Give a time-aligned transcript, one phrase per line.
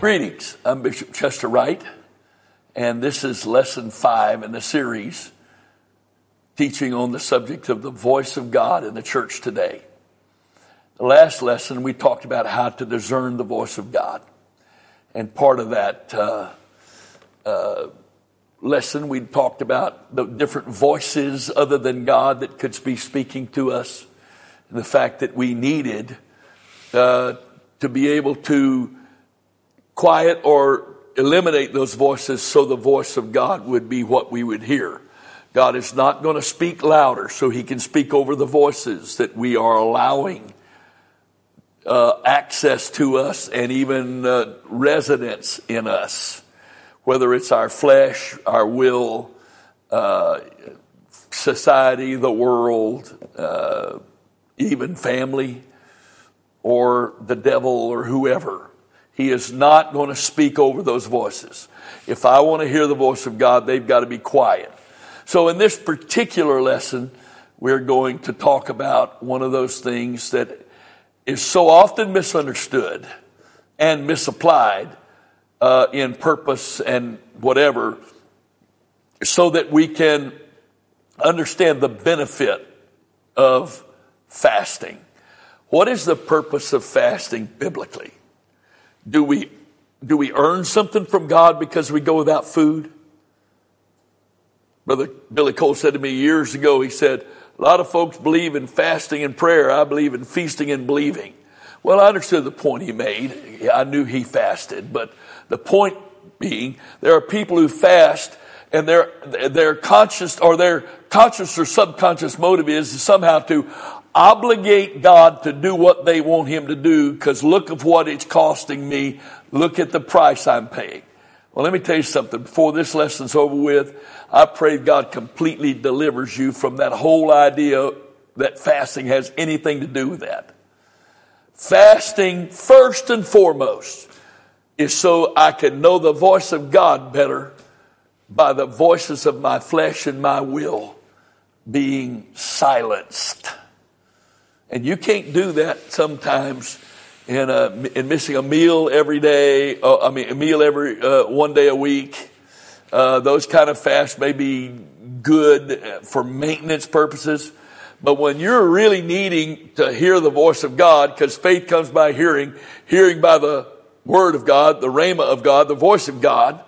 [0.00, 0.56] Greetings.
[0.64, 1.82] I'm Bishop Chester Wright,
[2.74, 5.30] and this is lesson five in the series
[6.56, 9.82] teaching on the subject of the voice of God in the church today.
[10.96, 14.22] The last lesson, we talked about how to discern the voice of God.
[15.14, 16.48] And part of that uh,
[17.44, 17.88] uh,
[18.62, 23.72] lesson, we talked about the different voices other than God that could be speaking to
[23.72, 24.06] us,
[24.70, 26.16] and the fact that we needed
[26.94, 27.34] uh,
[27.80, 28.96] to be able to
[30.00, 34.62] quiet or eliminate those voices so the voice of God would be what we would
[34.62, 34.98] hear.
[35.52, 39.36] God is not going to speak louder so he can speak over the voices that
[39.36, 40.54] we are allowing
[41.84, 46.40] uh, access to us and even uh, residence in us,
[47.04, 49.30] whether it's our flesh, our will,
[49.90, 50.40] uh,
[51.30, 53.98] society, the world, uh,
[54.56, 55.62] even family,
[56.62, 58.69] or the devil, or whoever.
[59.20, 61.68] He is not going to speak over those voices.
[62.06, 64.72] If I want to hear the voice of God, they've got to be quiet.
[65.26, 67.10] So in this particular lesson,
[67.58, 70.66] we're going to talk about one of those things that
[71.26, 73.06] is so often misunderstood
[73.78, 74.88] and misapplied
[75.60, 77.98] uh, in purpose and whatever,
[79.22, 80.32] so that we can
[81.22, 82.66] understand the benefit
[83.36, 83.84] of
[84.28, 84.98] fasting.
[85.68, 88.12] What is the purpose of fasting biblically?
[89.10, 89.50] Do we,
[90.04, 92.92] do we earn something from God because we go without food?
[94.86, 97.26] Brother Billy Cole said to me years ago, he said,
[97.58, 99.70] a lot of folks believe in fasting and prayer.
[99.70, 101.34] I believe in feasting and believing.
[101.82, 103.68] Well, I understood the point he made.
[103.72, 105.12] I knew he fasted, but
[105.48, 105.98] the point
[106.38, 108.36] being, there are people who fast
[108.72, 113.68] and their, their conscious or their conscious or subconscious motive is somehow to
[114.14, 118.24] obligate God to do what they want him to do because look of what it's
[118.24, 119.20] costing me.
[119.52, 121.02] Look at the price I'm paying.
[121.52, 122.42] Well, let me tell you something.
[122.42, 124.00] Before this lesson's over with,
[124.30, 127.90] I pray God completely delivers you from that whole idea
[128.36, 130.54] that fasting has anything to do with that.
[131.54, 134.08] Fasting, first and foremost,
[134.78, 137.52] is so I can know the voice of God better
[138.30, 140.96] by the voices of my flesh and my will
[141.70, 143.50] being silenced.
[144.70, 146.78] And you can't do that sometimes
[147.26, 151.26] in, a, in missing a meal every day, uh, I mean, a meal every uh,
[151.26, 152.30] one day a week.
[152.92, 154.68] Uh, those kind of fasts may be
[155.22, 157.52] good for maintenance purposes.
[158.02, 162.12] But when you're really needing to hear the voice of God, because faith comes by
[162.12, 162.54] hearing,
[162.86, 163.66] hearing by the
[164.04, 166.62] word of God, the rhema of God, the voice of God,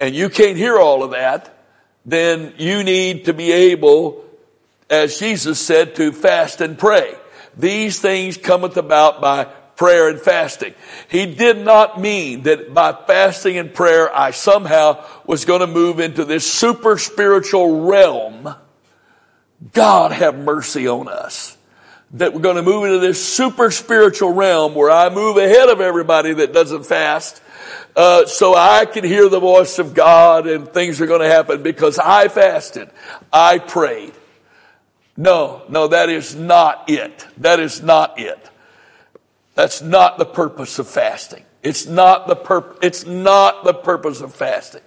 [0.00, 1.56] and you can't hear all of that,
[2.04, 4.24] then you need to be able,
[4.90, 7.14] as Jesus said, to fast and pray.
[7.56, 9.44] These things cometh about by
[9.76, 10.74] prayer and fasting.
[11.08, 16.00] He did not mean that by fasting and prayer I somehow was going to move
[16.00, 18.54] into this super spiritual realm.
[19.72, 21.56] God have mercy on us.
[22.12, 25.80] That we're going to move into this super spiritual realm where I move ahead of
[25.80, 27.42] everybody that doesn't fast.
[27.96, 31.62] Uh, so I can hear the voice of God and things are going to happen
[31.62, 32.90] because I fasted.
[33.32, 34.12] I prayed.
[35.16, 37.26] No, no, that is not it.
[37.38, 38.50] That is not it.
[39.54, 41.44] That's not the purpose of fasting.
[41.62, 44.82] It's not the purpose, it's not the purpose of fasting.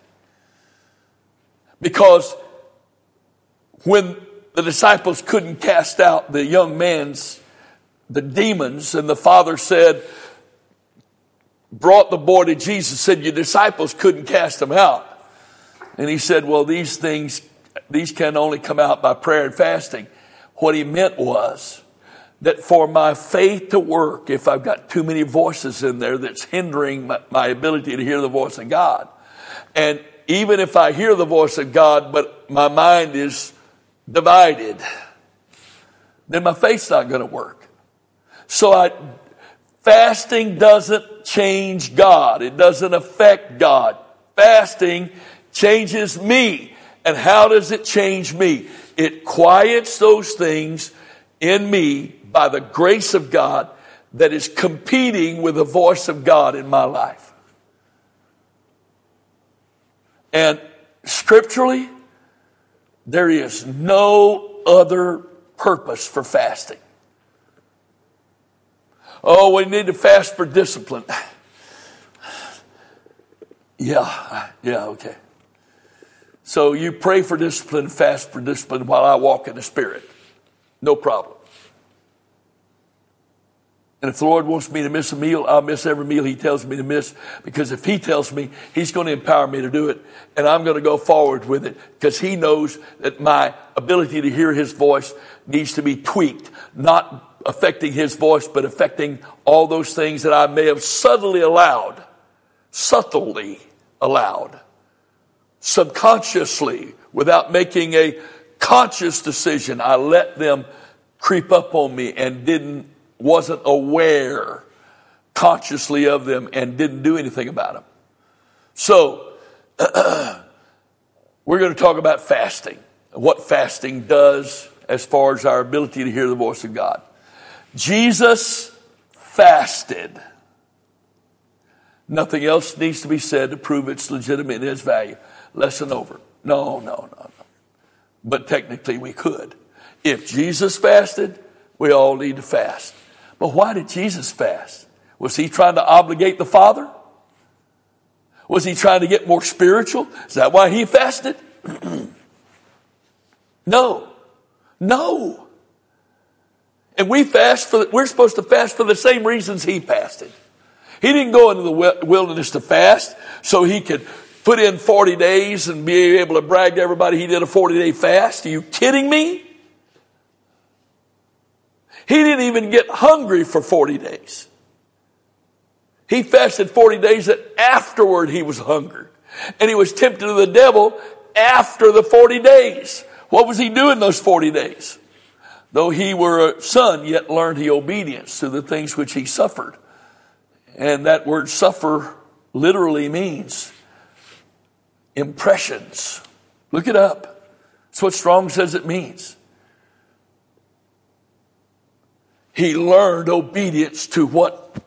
[1.82, 2.36] Because
[3.84, 4.16] when
[4.54, 7.42] the disciples couldn't cast out the young man's,
[8.10, 10.04] the demons, and the father said,
[11.72, 15.06] brought the boy to Jesus, said, your disciples couldn't cast them out.
[15.98, 17.42] And he said, well, these things,
[17.90, 20.08] these can only come out by prayer and fasting.
[20.60, 21.82] What he meant was
[22.42, 26.44] that for my faith to work, if I've got too many voices in there that's
[26.44, 29.10] hindering my, my ability to hear the voice of God,
[29.76, 33.52] and even if I hear the voice of God, but my mind is
[34.10, 34.78] divided,
[36.28, 37.68] then my faith's not going to work.
[38.48, 38.92] So I,
[39.82, 42.42] fasting doesn't change God.
[42.42, 43.98] It doesn't affect God.
[44.36, 45.10] Fasting
[45.52, 46.76] changes me.
[47.06, 48.68] And how does it change me?
[49.00, 50.92] It quiets those things
[51.40, 53.70] in me by the grace of God
[54.12, 57.32] that is competing with the voice of God in my life.
[60.34, 60.60] And
[61.06, 61.88] scripturally,
[63.08, 65.20] there is no other
[65.56, 66.80] purpose for fasting.
[69.24, 71.06] Oh, we need to fast for discipline.
[73.82, 75.16] Yeah, yeah, okay.
[76.50, 80.02] So you pray for discipline, fast for discipline while I walk in the Spirit.
[80.82, 81.38] No problem.
[84.02, 86.36] And if the Lord wants me to miss a meal, I'll miss every meal He
[86.36, 87.14] tells me to miss
[87.44, 90.04] because if He tells me, He's going to empower me to do it
[90.36, 94.30] and I'm going to go forward with it because He knows that my ability to
[94.32, 95.14] hear His voice
[95.46, 100.48] needs to be tweaked, not affecting His voice, but affecting all those things that I
[100.48, 102.04] may have subtly allowed,
[102.72, 103.60] subtly
[104.02, 104.60] allowed,
[105.60, 108.20] subconsciously, without making a
[108.60, 109.82] conscious decision.
[109.82, 110.66] I let them
[111.20, 114.64] creep up on me and didn't wasn't aware
[115.34, 117.84] consciously of them and didn't do anything about them.
[118.74, 119.34] So,
[121.46, 122.80] we're going to talk about fasting,
[123.12, 127.02] what fasting does as far as our ability to hear the voice of God.
[127.76, 128.76] Jesus
[129.12, 130.20] fasted.
[132.08, 135.16] Nothing else needs to be said to prove its legitimate and its value.
[135.54, 136.20] Lesson over.
[136.44, 137.32] No, no, no, no.
[138.24, 139.56] But technically we could.
[140.04, 141.40] If Jesus fasted,
[141.78, 142.94] we all need to fast.
[143.38, 144.88] But why did Jesus fast?
[145.18, 146.90] Was he trying to obligate the Father?
[148.48, 150.08] Was he trying to get more spiritual?
[150.28, 151.36] Is that why he fasted?
[153.66, 154.10] no.
[154.80, 155.48] No.
[156.98, 160.32] And we fast for, we're supposed to fast for the same reasons he fasted.
[161.02, 164.06] He didn't go into the wilderness to fast so he could
[164.44, 167.76] put in 40 days and be able to brag to everybody he did a 40
[167.76, 168.46] day fast.
[168.46, 169.46] Are you kidding me?
[172.08, 174.48] He didn't even get hungry for 40 days.
[176.08, 179.06] He fasted 40 days and afterward he was hungry.
[179.60, 181.00] And he was tempted of the devil
[181.36, 183.04] after the 40 days.
[183.30, 184.98] What was he doing those 40 days?
[185.72, 189.76] Though he were a son, yet learned he obedience to the things which he suffered.
[190.76, 192.16] And that word suffer
[192.54, 193.72] literally means
[195.20, 196.22] impressions.
[196.72, 197.50] Look it up.
[197.88, 199.36] That's what Strong says it means.
[202.60, 204.84] he learned obedience to what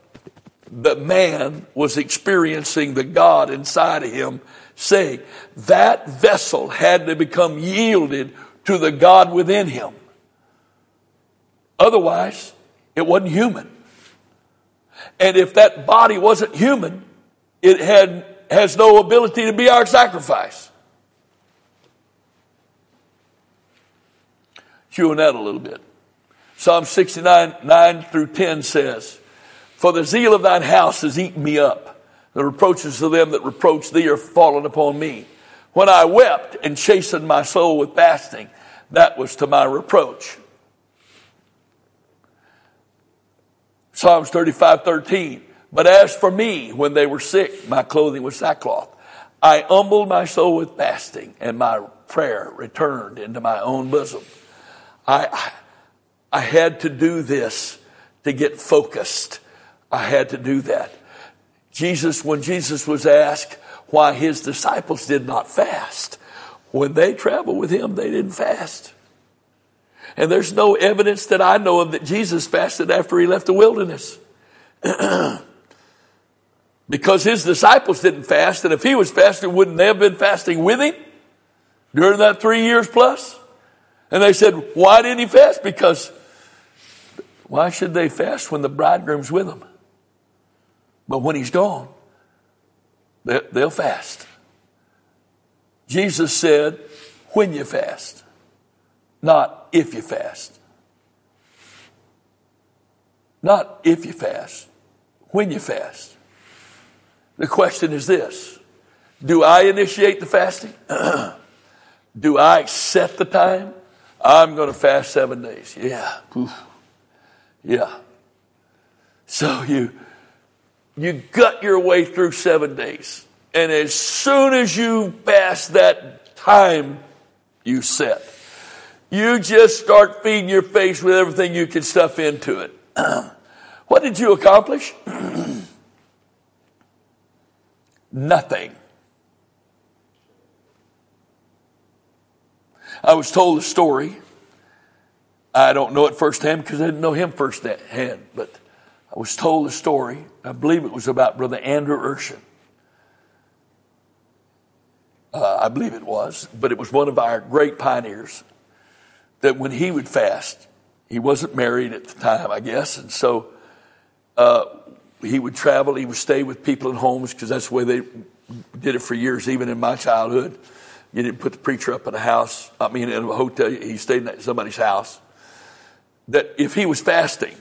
[0.70, 4.42] the man was experiencing the God inside of him
[4.76, 5.20] saying.
[5.56, 8.34] That vessel had to become yielded
[8.66, 9.94] to the God within him.
[11.78, 12.52] Otherwise,
[12.94, 13.70] it wasn't human.
[15.18, 17.02] And if that body wasn't human,
[17.62, 20.70] it had, has no ability to be our sacrifice.
[24.90, 25.80] Chewing that a little bit.
[26.56, 29.18] Psalm 69, 9 through 10 says,
[29.76, 32.04] For the zeal of thine house has eaten me up.
[32.34, 35.26] The reproaches of them that reproach thee are fallen upon me.
[35.72, 38.48] When I wept and chastened my soul with fasting,
[38.90, 40.38] that was to my reproach.
[43.92, 45.42] Psalms 35, 13.
[45.72, 48.94] But as for me, when they were sick, my clothing was sackcloth.
[49.42, 54.22] I humbled my soul with fasting, and my prayer returned into my own bosom.
[55.08, 55.52] I,
[56.30, 57.78] I had to do this
[58.24, 59.40] to get focused.
[59.90, 60.92] I had to do that.
[61.72, 63.54] Jesus, when Jesus was asked
[63.88, 66.18] why his disciples did not fast,
[66.70, 68.92] when they traveled with him, they didn't fast.
[70.16, 73.54] And there's no evidence that I know of that Jesus fasted after he left the
[73.54, 74.18] wilderness.
[76.88, 80.62] because his disciples didn't fast, and if he was fasting, wouldn't they have been fasting
[80.62, 80.94] with him
[81.94, 83.38] during that three years plus?
[84.10, 85.62] And they said, why didn't he fast?
[85.62, 86.12] Because
[87.44, 89.64] why should they fast when the bridegroom's with them?
[91.08, 91.88] But when he's gone,
[93.24, 94.26] they'll fast.
[95.86, 96.78] Jesus said,
[97.30, 98.24] when you fast,
[99.20, 100.58] not if you fast.
[103.42, 104.68] Not if you fast,
[105.28, 106.16] when you fast.
[107.38, 108.58] The question is this
[109.24, 110.74] Do I initiate the fasting?
[112.18, 113.74] Do I set the time?
[114.24, 115.76] I'm going to fast seven days.
[115.78, 116.18] Yeah.
[116.36, 116.52] Oof.
[117.64, 117.92] Yeah.
[119.26, 119.92] So you,
[120.96, 123.26] you gut your way through seven days.
[123.54, 127.00] And as soon as you pass that time
[127.64, 128.22] you set,
[129.10, 132.72] you just start feeding your face with everything you can stuff into it.
[133.88, 134.94] what did you accomplish?
[138.12, 138.74] Nothing.
[143.02, 144.16] I was told a story
[145.54, 148.50] I don't know it firsthand because I didn't know him firsthand, but
[149.14, 150.24] I was told a story.
[150.44, 152.38] I believe it was about Brother Andrew Urshan.
[155.34, 158.44] Uh, I believe it was, but it was one of our great pioneers
[159.40, 160.68] that when he would fast,
[161.08, 163.48] he wasn't married at the time, I guess, and so
[164.36, 164.64] uh,
[165.22, 165.94] he would travel.
[165.94, 168.02] He would stay with people in homes because that's the way they
[168.78, 170.58] did it for years, even in my childhood.
[171.12, 172.70] You didn't put the preacher up in a house.
[172.80, 173.70] I mean, in a hotel.
[173.70, 175.20] He stayed in somebody's house
[176.28, 177.54] that if he was fasting,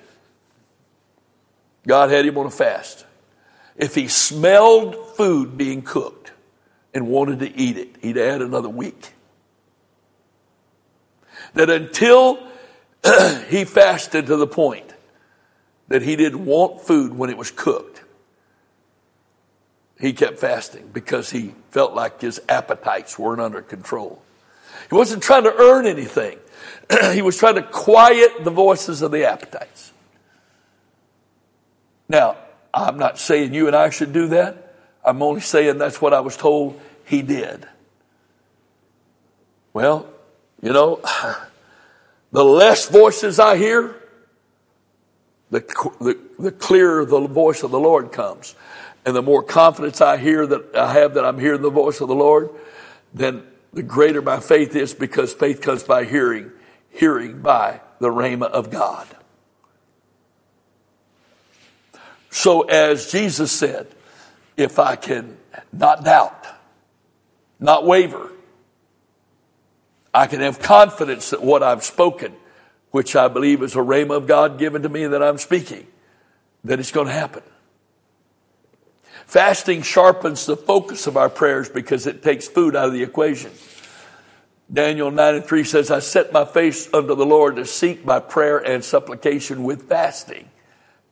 [1.86, 3.06] God had him on a fast.
[3.76, 6.32] If he smelled food being cooked
[6.94, 9.14] and wanted to eat it, he'd add another week.
[11.54, 12.36] That until
[13.50, 14.91] he fasted to the point
[15.92, 18.04] that he didn't want food when it was cooked,
[20.00, 24.22] he kept fasting because he felt like his appetites weren't under control.
[24.90, 26.40] He wasn't trying to earn anything.
[27.14, 29.94] he was trying to quiet the voices of the appetites.
[32.10, 32.38] Now,
[32.74, 34.76] I'm not saying you and I should do that.
[35.04, 37.68] I'm only saying that's what I was told he did.
[39.74, 40.08] Well,
[40.62, 41.00] you know,
[42.32, 44.01] the less voices I hear,
[45.52, 45.60] the,
[46.00, 48.56] the, the clearer the voice of the Lord comes.
[49.06, 52.08] And the more confidence I hear that I have that I'm hearing the voice of
[52.08, 52.50] the Lord,
[53.14, 53.44] then
[53.74, 56.52] the greater my faith is because faith comes by hearing,
[56.90, 59.08] hearing by the rhema of God.
[62.30, 63.88] So as Jesus said,
[64.56, 65.38] if I can
[65.74, 66.48] not doubt,
[67.60, 68.32] not waver,
[70.14, 72.34] I can have confidence that what I've spoken,
[72.92, 75.88] which I believe is a rhema of God given to me that I'm speaking,
[76.64, 77.44] that it's going to happen.
[79.26, 83.52] Fasting sharpens the focus of our prayers because it takes food out of the equation.
[84.72, 88.20] Daniel 9 and 3 says, I set my face unto the Lord to seek by
[88.20, 90.50] prayer and supplication with fasting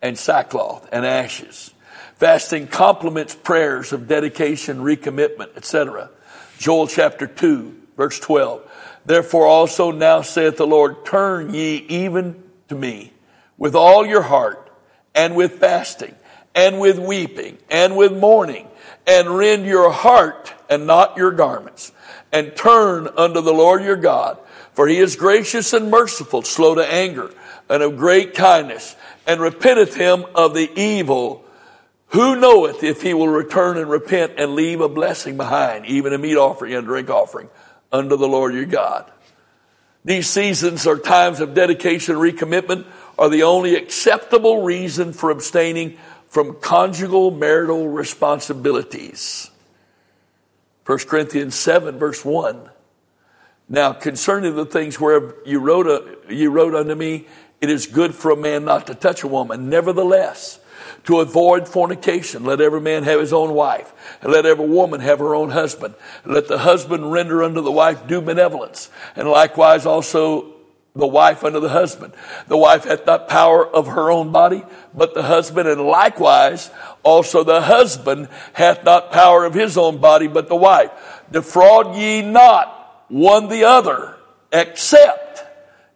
[0.01, 1.73] and sackcloth and ashes.
[2.15, 6.09] Fasting complements prayers of dedication, recommitment, etc.
[6.57, 8.69] Joel chapter 2, verse 12.
[9.05, 13.13] Therefore also now saith the Lord, turn ye even to me
[13.57, 14.71] with all your heart
[15.15, 16.15] and with fasting
[16.55, 18.67] and with weeping and with mourning
[19.07, 21.91] and rend your heart and not your garments
[22.31, 24.37] and turn unto the Lord your God.
[24.73, 27.31] For he is gracious and merciful, slow to anger
[27.69, 28.95] and of great kindness
[29.27, 31.43] and repenteth him of the evil.
[32.07, 36.17] Who knoweth if he will return and repent and leave a blessing behind, even a
[36.17, 37.49] meat offering and drink offering
[37.91, 39.11] unto the Lord your God?
[40.05, 42.85] These seasons are times of dedication, and recommitment,
[43.17, 49.51] are the only acceptable reason for abstaining from conjugal marital responsibilities.
[50.85, 52.69] 1 Corinthians 7 verse 1.
[53.67, 57.27] Now concerning the things where you wrote, a, you wrote unto me,
[57.61, 59.69] it is good for a man not to touch a woman.
[59.69, 60.59] Nevertheless,
[61.05, 65.19] to avoid fornication, let every man have his own wife, and let every woman have
[65.19, 65.95] her own husband.
[66.25, 70.53] Let the husband render unto the wife due benevolence, and likewise also
[70.95, 72.13] the wife unto the husband.
[72.47, 74.63] The wife hath not power of her own body,
[74.93, 76.71] but the husband, and likewise
[77.03, 80.91] also the husband hath not power of his own body, but the wife.
[81.31, 84.15] Defraud ye not one the other,
[84.51, 85.45] except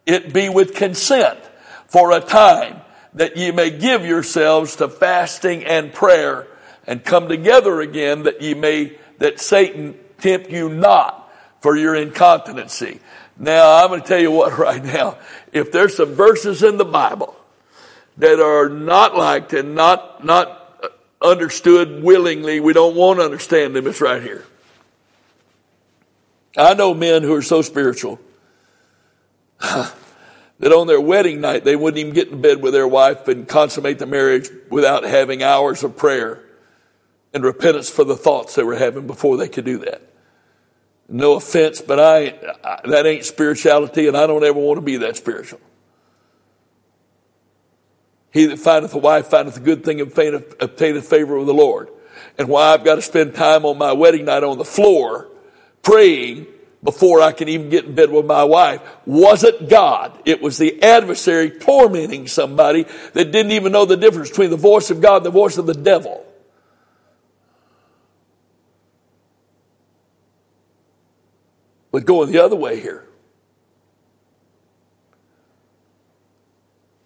[0.06, 1.38] it be with consent
[1.86, 2.80] for a time
[3.14, 6.46] that ye may give yourselves to fasting and prayer
[6.86, 13.00] and come together again that ye may, that Satan tempt you not for your incontinency.
[13.38, 15.18] Now, I'm going to tell you what right now.
[15.52, 17.36] If there's some verses in the Bible
[18.18, 20.92] that are not liked and not, not
[21.22, 24.44] understood willingly, we don't want to understand them, it's right here.
[26.56, 28.20] I know men who are so spiritual
[30.58, 33.48] that on their wedding night they wouldn't even get in bed with their wife and
[33.48, 36.42] consummate the marriage without having hours of prayer
[37.32, 40.02] and repentance for the thoughts they were having before they could do that.
[41.08, 42.34] No offense, but I,
[42.64, 45.60] I, that ain't spirituality, and I don't ever want to be that spiritual.
[48.32, 51.90] He that findeth a wife findeth a good thing and obtaineth favor with the Lord.
[52.38, 55.28] And why I've got to spend time on my wedding night on the floor
[55.82, 56.46] praying
[56.84, 60.20] before I can even get in bed with my wife wasn't God.
[60.26, 64.90] It was the adversary tormenting somebody that didn't even know the difference between the voice
[64.90, 66.24] of God and the voice of the devil.
[71.90, 73.06] But going the other way here.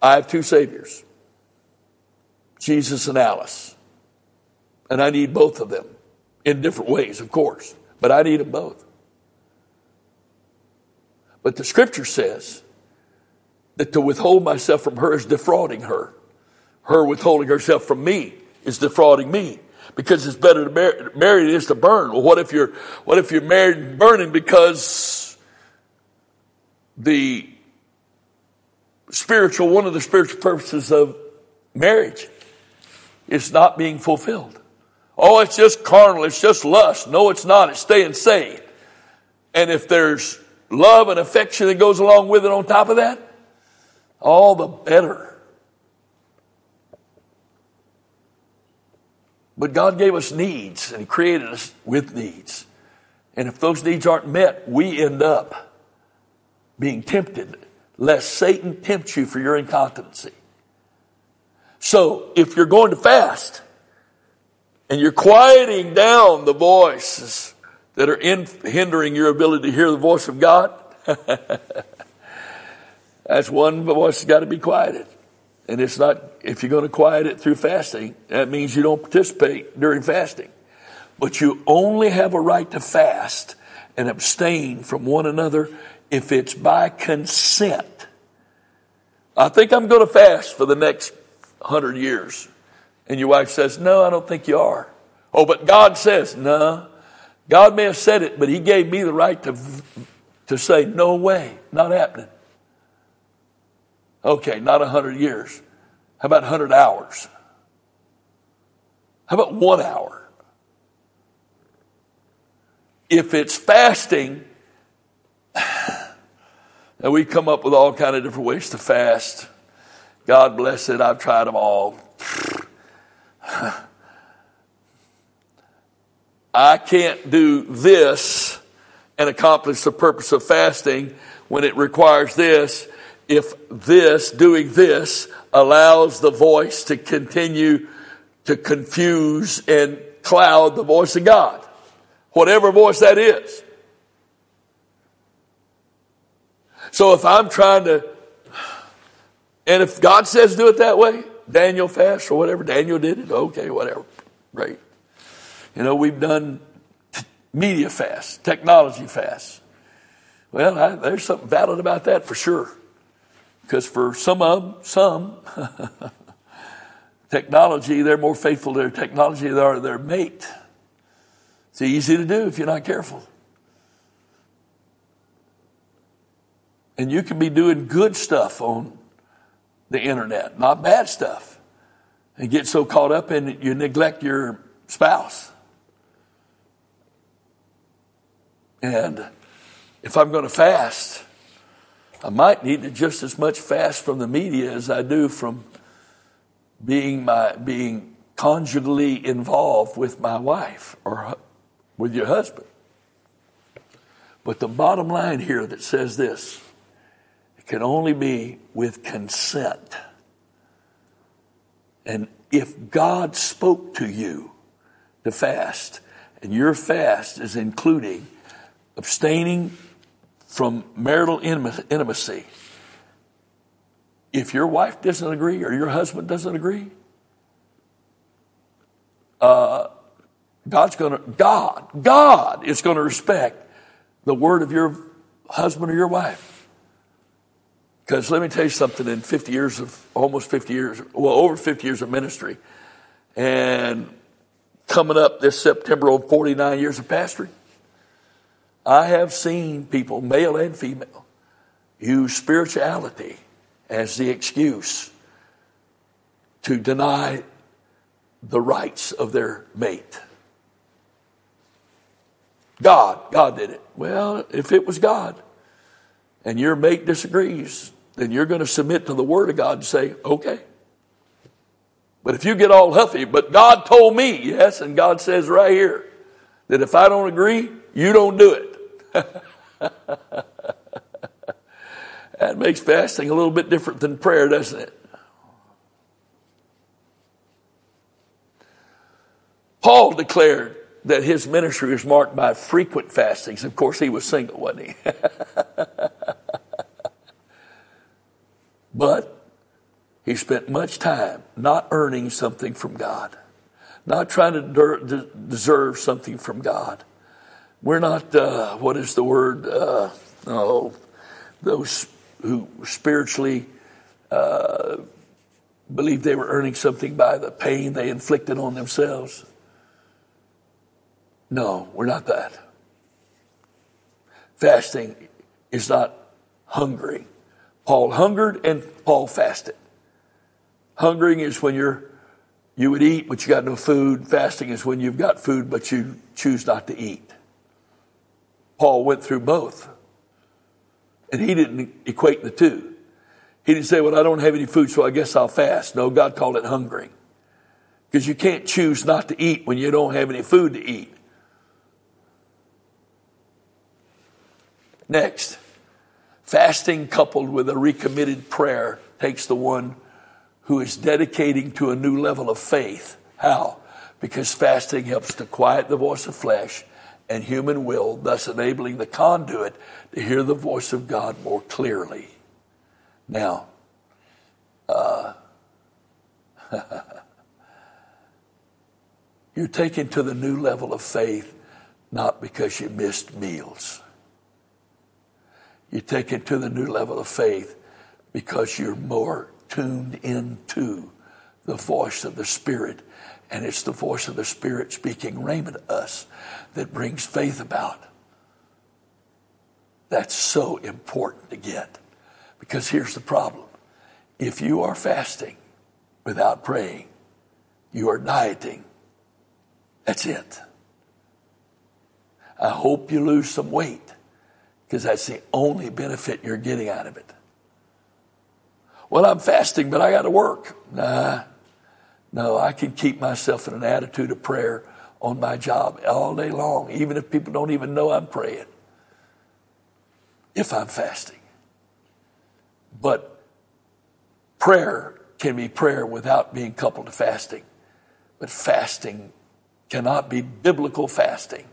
[0.01, 1.03] I have two saviors.
[2.59, 3.75] Jesus and Alice.
[4.89, 5.85] And I need both of them
[6.43, 8.83] in different ways, of course, but I need them both.
[11.49, 12.61] But the scripture says
[13.77, 16.13] that to withhold myself from her is defrauding her.
[16.83, 19.57] Her withholding herself from me is defrauding me
[19.95, 20.69] because it's better to
[21.15, 22.11] marry, than it is to burn.
[22.11, 22.67] Well, what if you're,
[23.03, 25.39] what if you're married and burning because
[26.95, 27.49] the
[29.09, 31.17] spiritual, one of the spiritual purposes of
[31.73, 32.27] marriage
[33.27, 34.61] is not being fulfilled.
[35.17, 36.25] Oh, it's just carnal.
[36.25, 37.09] It's just lust.
[37.09, 37.71] No, it's not.
[37.71, 38.61] It's staying saved.
[39.55, 40.39] And if there's
[40.69, 43.19] love and affection that goes along with it on top of that,
[44.19, 45.37] all the better.
[49.57, 52.65] But God gave us needs and He created us with needs.
[53.35, 55.73] And if those needs aren't met, we end up
[56.79, 57.57] being tempted,
[57.97, 60.31] lest Satan tempt you for your incontinency.
[61.79, 63.61] So if you're going to fast
[64.89, 67.53] and you're quieting down the voices
[67.99, 70.73] that are in, hindering your ability to hear the voice of God,
[73.25, 75.05] that's one voice that's got to be quieted.
[75.67, 79.01] And it's not, if you're going to quiet it through fasting, that means you don't
[79.01, 80.47] participate during fasting.
[81.19, 83.55] But you only have a right to fast
[83.97, 85.69] and abstain from one another
[86.09, 88.07] if it's by consent.
[89.35, 91.11] I think I'm going to fast for the next
[91.61, 92.47] hundred years.
[93.07, 94.87] And your wife says, no, I don't think you are.
[95.33, 96.87] Oh, but God says, no.
[97.49, 99.57] God may have said it, but he gave me the right to,
[100.47, 102.27] to say, no way, not happening.
[104.23, 105.61] Okay, not a hundred years.
[106.19, 107.27] How about a hundred hours?
[109.25, 110.29] How about one hour?
[113.09, 114.45] If it's fasting,
[115.55, 119.47] and we come up with all kind of different ways to fast.
[120.27, 121.01] God bless it.
[121.01, 121.97] I've tried them all.
[126.53, 128.59] I can't do this
[129.17, 131.15] and accomplish the purpose of fasting
[131.47, 132.87] when it requires this
[133.29, 137.87] if this, doing this, allows the voice to continue
[138.45, 141.63] to confuse and cloud the voice of God.
[142.31, 143.63] Whatever voice that is.
[146.91, 148.09] So if I'm trying to,
[149.67, 153.31] and if God says do it that way, Daniel fast or whatever, Daniel did it,
[153.31, 154.03] okay, whatever,
[154.55, 154.79] great.
[155.75, 156.59] You know, we've done
[157.53, 159.61] media fast, technology fast.
[160.51, 162.71] Well, I, there's something valid about that for sure.
[163.61, 165.37] Because for some of some,
[167.29, 170.47] technology, they're more faithful to their technology than they are their mate.
[171.71, 173.23] It's easy to do if you're not careful.
[176.97, 178.97] And you can be doing good stuff on
[179.89, 181.59] the internet, not bad stuff.
[182.37, 185.51] And get so caught up in it, you neglect your spouse.
[188.81, 189.27] And
[190.03, 191.23] if I'm going to fast,
[192.23, 195.63] I might need to just as much fast from the media as I do from
[196.83, 201.37] being my being conjugally involved with my wife or
[201.97, 202.65] with your husband.
[204.45, 206.61] But the bottom line here that says this
[207.57, 209.95] it can only be with consent.
[212.05, 214.51] And if God spoke to you
[215.23, 215.99] to fast,
[216.41, 218.27] and your fast is including
[218.99, 219.71] abstaining
[220.45, 222.45] from marital intimacy,
[224.33, 226.87] if your wife doesn't agree or your husband doesn't agree,
[229.39, 229.87] uh,
[230.67, 233.71] God's going to, God, God is going to respect
[234.25, 234.97] the word of your
[235.49, 236.67] husband or your wife.
[238.05, 241.55] Because let me tell you something, in 50 years of, almost 50 years, well, over
[241.55, 242.57] 50 years of ministry,
[243.37, 244.09] and
[244.87, 247.49] coming up this September of 49 years of pastoring,
[248.89, 251.23] I have seen people, male and female,
[251.99, 253.37] use spirituality
[253.87, 255.11] as the excuse
[256.63, 257.43] to deny
[258.41, 260.19] the rights of their mate.
[262.81, 263.81] God, God did it.
[263.95, 265.35] Well, if it was God
[266.43, 269.85] and your mate disagrees, then you're going to submit to the Word of God and
[269.85, 270.61] say, okay.
[272.23, 275.73] But if you get all huffy, but God told me, yes, and God says right
[275.73, 276.09] here
[276.69, 278.68] that if I don't agree, you don't do it.
[282.39, 284.95] that makes fasting a little bit different than prayer, doesn't it?
[289.81, 293.63] Paul declared that his ministry was marked by frequent fastings.
[293.63, 294.95] Of course, he was single, wasn't he?
[298.93, 299.45] But
[300.25, 303.37] he spent much time not earning something from God,
[304.05, 307.05] not trying to deserve something from God.
[307.81, 309.65] We're not, uh, what is the word?
[309.65, 310.09] Uh,
[310.47, 310.93] oh,
[311.61, 312.07] those
[312.41, 313.67] who spiritually
[314.31, 314.97] uh,
[315.93, 319.45] believed they were earning something by the pain they inflicted on themselves.
[321.49, 322.57] No, we're not that.
[324.57, 325.15] Fasting
[325.71, 326.13] is not
[326.65, 327.27] hungering.
[327.85, 329.75] Paul hungered and Paul fasted.
[330.95, 332.03] Hungering is when you're
[332.75, 334.27] you would eat but you got no food.
[334.27, 337.29] Fasting is when you've got food but you choose not to eat.
[338.79, 339.87] Paul went through both.
[341.31, 342.95] And he didn't equate the two.
[343.65, 345.95] He didn't say, Well, I don't have any food, so I guess I'll fast.
[345.95, 347.11] No, God called it hungering.
[348.09, 351.13] Because you can't choose not to eat when you don't have any food to eat.
[355.07, 355.59] Next,
[356.45, 359.95] fasting coupled with a recommitted prayer takes the one
[360.63, 363.17] who is dedicating to a new level of faith.
[363.37, 363.77] How?
[364.19, 366.85] Because fasting helps to quiet the voice of flesh
[367.29, 369.75] and human will, thus enabling the conduit
[370.13, 372.27] to hear the voice of God more clearly.
[373.27, 373.67] Now,
[374.87, 375.33] uh,
[379.55, 381.53] you're taken to the new level of faith
[382.11, 384.01] not because you missed meals.
[385.91, 387.75] You're taken to the new level of faith
[388.33, 391.11] because you're more tuned into
[391.65, 393.01] the voice of the Spirit.
[393.51, 396.27] And it's the voice of the Spirit speaking to us
[396.75, 397.99] that brings faith about.
[400.09, 401.97] That's so important to get.
[402.59, 403.65] Because here's the problem
[404.37, 405.57] if you are fasting
[406.23, 407.07] without praying,
[407.91, 408.83] you are dieting.
[410.05, 410.59] That's it.
[412.59, 414.13] I hope you lose some weight
[414.85, 417.31] because that's the only benefit you're getting out of it.
[419.09, 420.75] Well, I'm fasting, but I got to work.
[420.91, 421.43] Nah,
[422.31, 424.83] no, I can keep myself in an attitude of prayer
[425.21, 428.65] on my job all day long, even if people don't even know I'm praying,
[430.55, 431.39] if I'm fasting.
[433.01, 433.41] But
[434.59, 437.63] prayer can be prayer without being coupled to fasting.
[438.39, 439.33] But fasting
[439.89, 441.65] cannot be biblical fasting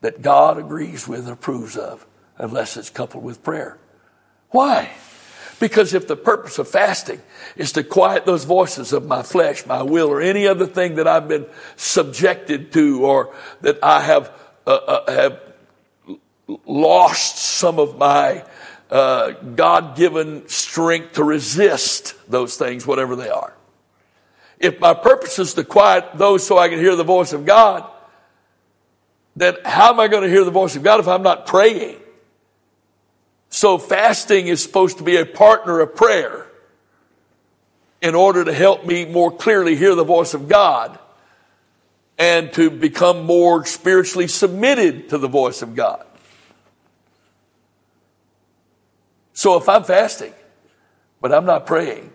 [0.00, 2.06] that God agrees with and approves of
[2.38, 3.78] unless it's coupled with prayer.
[4.50, 4.90] Why?
[5.58, 7.20] Because if the purpose of fasting
[7.56, 11.08] is to quiet those voices of my flesh, my will, or any other thing that
[11.08, 14.30] I've been subjected to or that I have,
[14.66, 15.40] uh, uh, have
[16.66, 18.44] lost some of my
[18.90, 23.54] uh, God given strength to resist those things, whatever they are.
[24.58, 27.90] If my purpose is to quiet those so I can hear the voice of God,
[29.34, 31.96] then how am I going to hear the voice of God if I'm not praying?
[33.48, 36.46] So fasting is supposed to be a partner of prayer
[38.02, 40.98] in order to help me more clearly hear the voice of God
[42.18, 46.04] and to become more spiritually submitted to the voice of God.
[49.32, 50.32] So if I'm fasting,
[51.20, 52.10] but I'm not praying,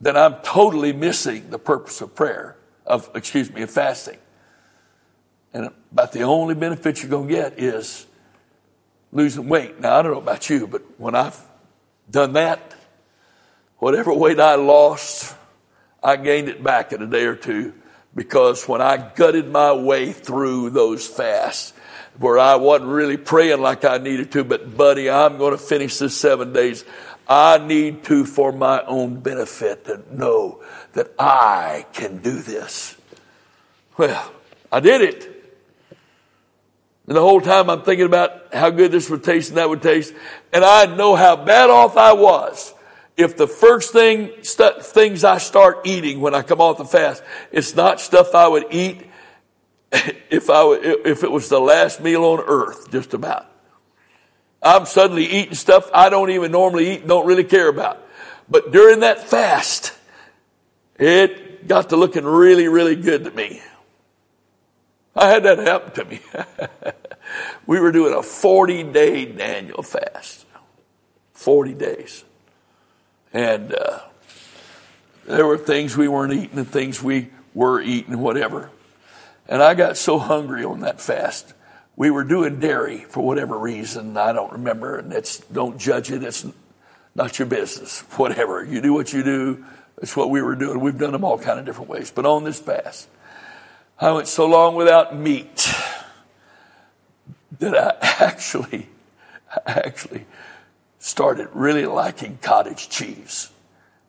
[0.00, 4.18] then I'm totally missing the purpose of prayer, of, excuse me, of fasting.
[5.52, 8.06] And about the only benefit you're going to get is
[9.12, 9.80] losing weight.
[9.80, 11.38] Now, I don't know about you, but when I've
[12.10, 12.74] done that,
[13.78, 15.34] whatever weight I lost,
[16.02, 17.74] I gained it back in a day or two
[18.14, 21.72] because when I gutted my way through those fasts,
[22.18, 25.98] where I wasn't really praying like I needed to, but buddy, I'm going to finish
[25.98, 26.84] this seven days.
[27.26, 32.96] I need to, for my own benefit, to know that I can do this.
[33.96, 34.32] Well,
[34.70, 35.31] I did it.
[37.12, 39.82] And the whole time I'm thinking about how good this would taste and that would
[39.82, 40.14] taste.
[40.50, 42.72] And I know how bad off I was
[43.18, 47.22] if the first thing, st- things I start eating when I come off the fast,
[47.50, 49.06] it's not stuff I would eat
[49.92, 50.62] if I
[51.04, 53.46] if it was the last meal on earth, just about.
[54.62, 58.02] I'm suddenly eating stuff I don't even normally eat and don't really care about.
[58.48, 59.92] But during that fast,
[60.98, 63.60] it got to looking really, really good to me.
[65.14, 66.20] I had that happen to me.
[67.66, 70.46] we were doing a 40 day Daniel fast.
[71.34, 72.24] 40 days.
[73.32, 74.00] And uh,
[75.26, 78.70] there were things we weren't eating and things we were eating, whatever.
[79.48, 81.54] And I got so hungry on that fast.
[81.96, 84.16] We were doing dairy for whatever reason.
[84.16, 84.98] I don't remember.
[84.98, 86.22] And it's, don't judge it.
[86.22, 86.46] It's
[87.14, 88.00] not your business.
[88.16, 88.64] Whatever.
[88.64, 89.64] You do what you do.
[90.00, 90.80] It's what we were doing.
[90.80, 92.10] We've done them all kind of different ways.
[92.10, 93.08] But on this fast,
[93.98, 95.72] I went so long without meat
[97.62, 98.88] that I actually,
[99.66, 100.26] I actually
[100.98, 103.50] started really liking cottage cheese.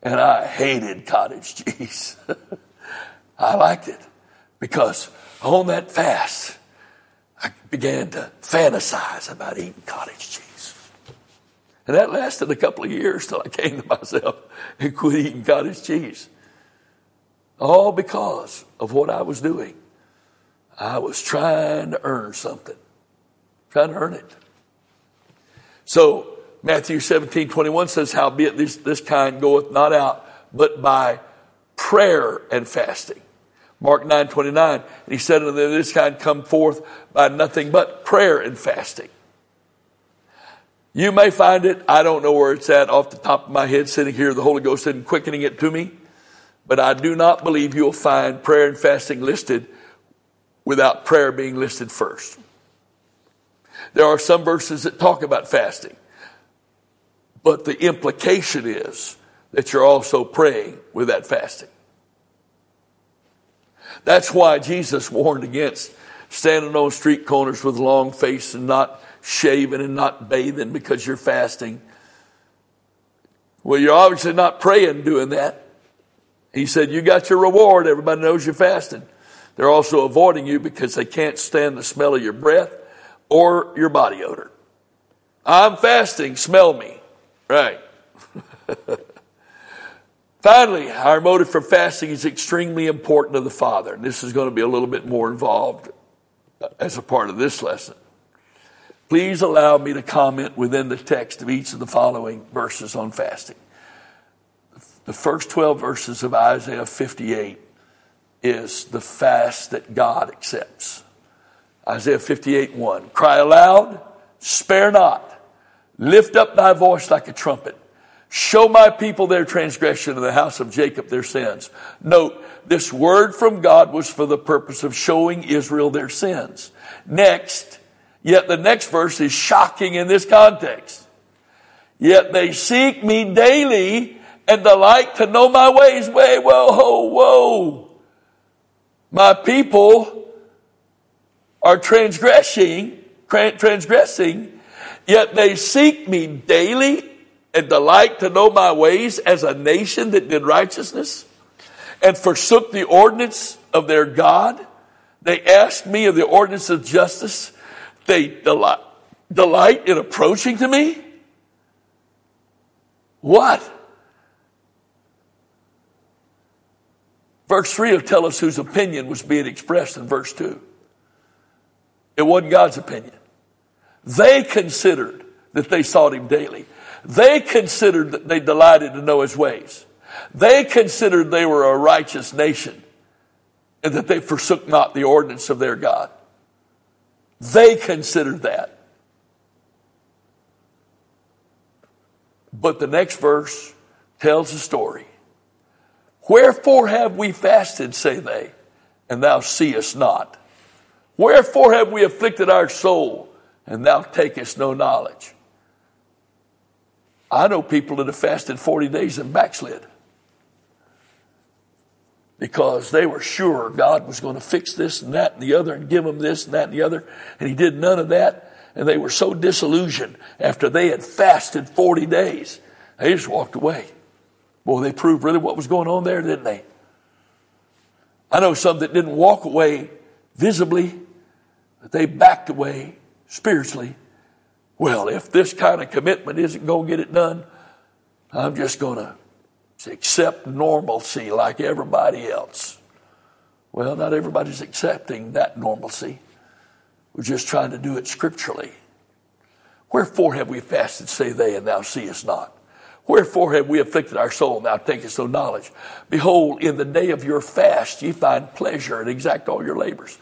[0.02, 2.16] And I hated cottage cheese.
[3.38, 4.00] I liked it
[4.60, 5.10] because
[5.42, 6.58] on that fast,
[7.42, 10.74] I began to fantasize about eating cottage cheese.
[11.86, 14.36] And that lasted a couple of years till I came to myself
[14.78, 16.28] and quit eating cottage cheese.
[17.58, 19.74] All because of what I was doing.
[20.78, 22.76] I was trying to earn something,
[23.74, 24.36] to earn it.
[25.84, 31.20] So Matthew 17, 21 says, Howbeit this, this kind goeth not out, but by
[31.76, 33.20] prayer and fasting.
[33.80, 36.80] Mark 9, 29, and he said unto them, This kind come forth
[37.12, 39.08] by nothing but prayer and fasting.
[40.94, 43.66] You may find it, I don't know where it's at off the top of my
[43.66, 45.90] head sitting here, the Holy Ghost isn't quickening it to me.
[46.66, 49.66] But I do not believe you'll find prayer and fasting listed
[50.64, 52.38] without prayer being listed first.
[53.94, 55.96] There are some verses that talk about fasting,
[57.42, 59.16] but the implication is
[59.52, 61.68] that you're also praying with that fasting.
[64.04, 65.92] That's why Jesus warned against
[66.28, 71.16] standing on street corners with long face and not shaving and not bathing because you're
[71.16, 71.80] fasting.
[73.62, 75.66] Well, you're obviously not praying doing that.
[76.52, 77.86] He said, you got your reward.
[77.86, 79.02] Everybody knows you're fasting.
[79.56, 82.72] They're also avoiding you because they can't stand the smell of your breath
[83.34, 84.52] or your body odor.
[85.44, 87.00] I'm fasting, smell me.
[87.50, 87.80] Right.
[90.40, 93.94] Finally, our motive for fasting is extremely important to the Father.
[93.94, 95.90] And this is going to be a little bit more involved
[96.78, 97.96] as a part of this lesson.
[99.08, 103.10] Please allow me to comment within the text of each of the following verses on
[103.10, 103.56] fasting.
[105.06, 107.58] The first 12 verses of Isaiah 58
[108.44, 111.03] is the fast that God accepts.
[111.86, 113.10] Isaiah 58 1.
[113.10, 114.00] Cry aloud,
[114.38, 115.40] spare not,
[115.98, 117.78] lift up thy voice like a trumpet.
[118.28, 121.70] Show my people their transgression and the house of Jacob their sins.
[122.02, 126.72] Note, this word from God was for the purpose of showing Israel their sins.
[127.06, 127.78] Next,
[128.24, 131.06] yet the next verse is shocking in this context.
[132.00, 134.18] Yet they seek me daily
[134.48, 136.08] and delight to know my ways.
[136.08, 137.90] Whoa, whoa, whoa.
[139.12, 140.23] My people
[141.64, 144.60] are transgressing, transgressing,
[145.06, 147.10] yet they seek me daily
[147.54, 151.24] and delight to know my ways as a nation that did righteousness
[152.02, 154.64] and forsook the ordinance of their God.
[155.22, 157.50] They asked me of the ordinance of justice.
[158.04, 158.80] They delight,
[159.32, 161.02] delight in approaching to me.
[163.22, 163.70] What?
[167.48, 170.60] Verse 3 will tell us whose opinion was being expressed in verse 2.
[172.16, 173.14] It wasn't God's opinion.
[174.04, 176.66] They considered that they sought him daily.
[177.04, 179.86] They considered that they delighted to know his ways.
[180.34, 182.82] They considered they were a righteous nation
[183.82, 186.10] and that they forsook not the ordinance of their God.
[187.40, 188.78] They considered that.
[192.52, 193.74] But the next verse
[194.20, 195.06] tells a story.
[196.28, 198.52] Wherefore have we fasted, say they,
[199.10, 200.38] and thou seest not?
[201.16, 203.28] Wherefore have we afflicted our soul,
[203.66, 205.34] and thou takest no knowledge?
[207.30, 209.84] I know people that have fasted 40 days and backslid
[212.38, 215.74] because they were sure God was going to fix this and that and the other
[215.74, 217.04] and give them this and that and the other.
[217.40, 218.54] And He did none of that.
[218.74, 222.60] And they were so disillusioned after they had fasted 40 days.
[222.98, 223.86] They just walked away.
[224.64, 226.64] Boy, they proved really what was going on there, didn't they?
[228.32, 229.90] I know some that didn't walk away
[230.34, 231.00] visibly,
[231.84, 233.94] but they backed away spiritually.
[234.78, 237.44] Well, if this kind of commitment isn't going to get it done,
[238.32, 242.78] I'm just going to accept normalcy like everybody else.
[243.70, 246.20] Well, not everybody's accepting that normalcy.
[247.12, 248.72] We're just trying to do it scripturally.
[249.92, 252.56] Wherefore have we fasted, say they, and thou seest not?
[253.06, 255.70] Wherefore have we afflicted our soul, thou takest no knowledge?
[256.08, 260.16] Behold, in the day of your fast ye find pleasure and exact all your labors.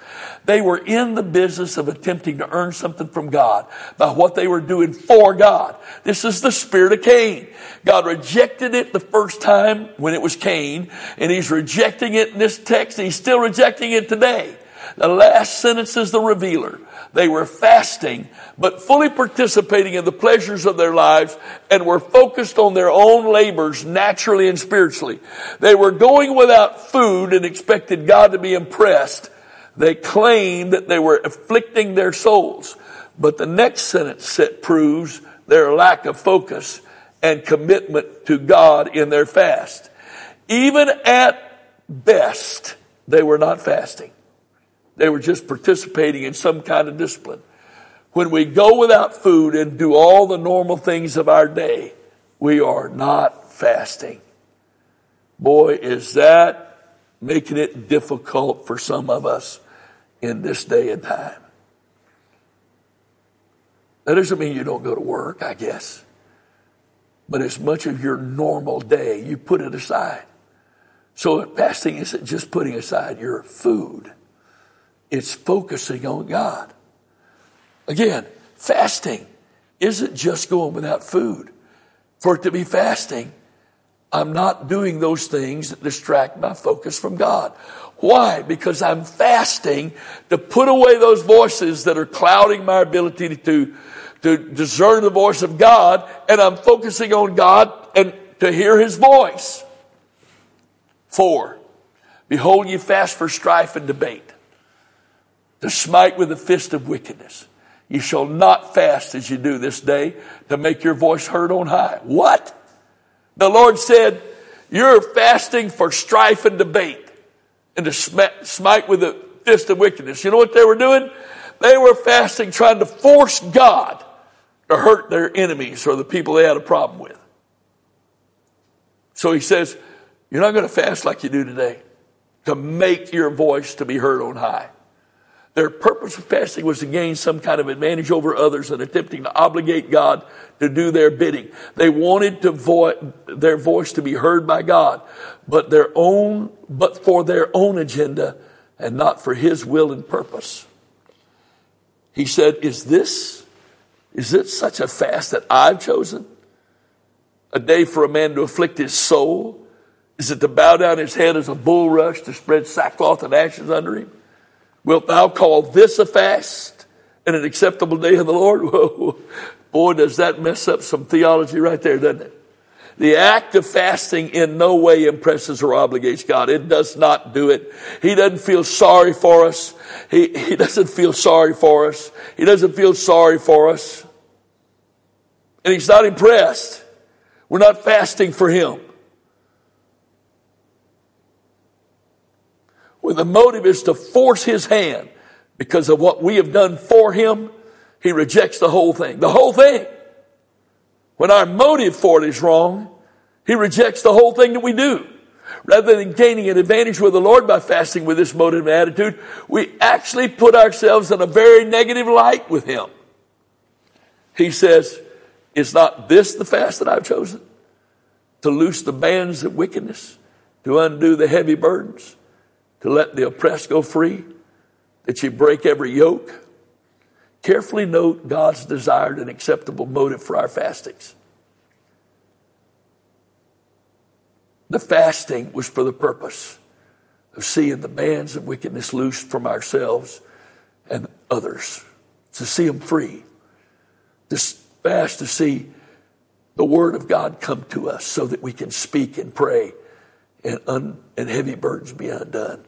[0.46, 3.66] They were in the business of attempting to earn something from God
[3.98, 5.76] by what they were doing for God.
[6.02, 7.46] This is the spirit of Cain.
[7.84, 12.38] God rejected it the first time when it was Cain, and he's rejecting it in
[12.40, 14.56] this text, and he's still rejecting it today.
[14.96, 16.80] The last sentence is the revealer.
[17.12, 21.36] They were fasting, but fully participating in the pleasures of their lives
[21.70, 25.20] and were focused on their own labors naturally and spiritually.
[25.60, 29.30] They were going without food and expected God to be impressed.
[29.76, 32.76] They claimed that they were afflicting their souls.
[33.18, 36.80] But the next sentence proves their lack of focus
[37.22, 39.90] and commitment to God in their fast.
[40.48, 41.38] Even at
[41.88, 42.74] best,
[43.06, 44.10] they were not fasting.
[44.96, 47.42] They were just participating in some kind of discipline.
[48.12, 51.94] When we go without food and do all the normal things of our day,
[52.38, 54.20] we are not fasting.
[55.38, 59.60] Boy, is that making it difficult for some of us
[60.20, 61.40] in this day and time.
[64.04, 66.04] That doesn't mean you don't go to work, I guess.
[67.28, 70.24] But as much of your normal day, you put it aside.
[71.14, 74.12] So fasting isn't just putting aside your food
[75.12, 76.72] it's focusing on God.
[77.86, 79.26] Again, fasting
[79.78, 81.50] isn't just going without food.
[82.18, 83.32] For it to be fasting,
[84.10, 87.52] I'm not doing those things that distract my focus from God.
[87.96, 88.42] Why?
[88.42, 89.92] Because I'm fasting
[90.30, 93.74] to put away those voices that are clouding my ability to,
[94.22, 98.96] to discern the voice of God, and I'm focusing on God and to hear His
[98.96, 99.62] voice.
[101.08, 101.58] Four,
[102.28, 104.31] behold, ye fast for strife and debate,
[105.62, 107.46] to smite with the fist of wickedness.
[107.88, 110.16] You shall not fast as you do this day
[110.48, 112.00] to make your voice heard on high.
[112.02, 112.58] What?
[113.36, 114.22] The Lord said,
[114.70, 117.08] You're fasting for strife and debate
[117.76, 120.24] and to smite with the fist of wickedness.
[120.24, 121.10] You know what they were doing?
[121.60, 124.04] They were fasting trying to force God
[124.68, 127.18] to hurt their enemies or the people they had a problem with.
[129.14, 129.76] So he says,
[130.30, 131.82] you're not going to fast like you do today
[132.46, 134.70] to make your voice to be heard on high.
[135.54, 139.24] Their purpose of fasting was to gain some kind of advantage over others and attempting
[139.24, 140.24] to obligate God
[140.60, 141.50] to do their bidding.
[141.76, 145.02] They wanted to vo- their voice to be heard by God,
[145.46, 148.36] but their own, but for their own agenda
[148.78, 150.66] and not for His will and purpose.
[152.12, 153.44] He said, is this,
[154.14, 156.26] is it such a fast that I've chosen?
[157.52, 159.66] A day for a man to afflict his soul?
[160.18, 163.70] Is it to bow down his head as a bulrush to spread sackcloth and ashes
[163.70, 164.10] under him?
[164.84, 166.86] Wilt thou call this a fast
[167.26, 168.62] and an acceptable day of the Lord?
[168.64, 169.18] Whoa,
[169.70, 172.38] boy, does that mess up some theology right there, doesn't it?
[172.98, 176.50] The act of fasting in no way impresses or obligates God.
[176.50, 177.72] It does not do it.
[178.02, 179.74] He doesn't feel sorry for us.
[180.10, 182.10] He, he doesn't feel sorry for us.
[182.36, 184.06] He doesn't feel sorry for us.
[185.64, 186.84] And he's not impressed.
[187.48, 188.80] We're not fasting for him.
[193.02, 195.10] When the motive is to force his hand
[195.58, 197.50] because of what we have done for him,
[198.00, 199.18] he rejects the whole thing.
[199.18, 199.86] The whole thing.
[201.16, 202.88] When our motive for it is wrong,
[203.44, 205.06] he rejects the whole thing that we do.
[205.64, 209.18] Rather than gaining an advantage with the Lord by fasting with this motive and attitude,
[209.48, 212.86] we actually put ourselves in a very negative light with him.
[214.36, 214.98] He says,
[215.54, 217.40] is not this the fast that I've chosen?
[218.42, 220.18] To loose the bands of wickedness,
[220.64, 222.16] to undo the heavy burdens,
[222.82, 224.24] to let the oppressed go free,
[225.04, 226.46] that you break every yoke.
[227.42, 231.14] Carefully note God's desired and acceptable motive for our fastings.
[234.68, 236.58] The fasting was for the purpose
[237.34, 240.20] of seeing the bands of wickedness loosed from ourselves
[240.90, 241.84] and others,
[242.34, 243.22] to see them free.
[244.28, 245.70] This fast to see
[246.56, 249.72] the Word of God come to us so that we can speak and pray
[250.44, 252.64] and, un, and heavy burdens be undone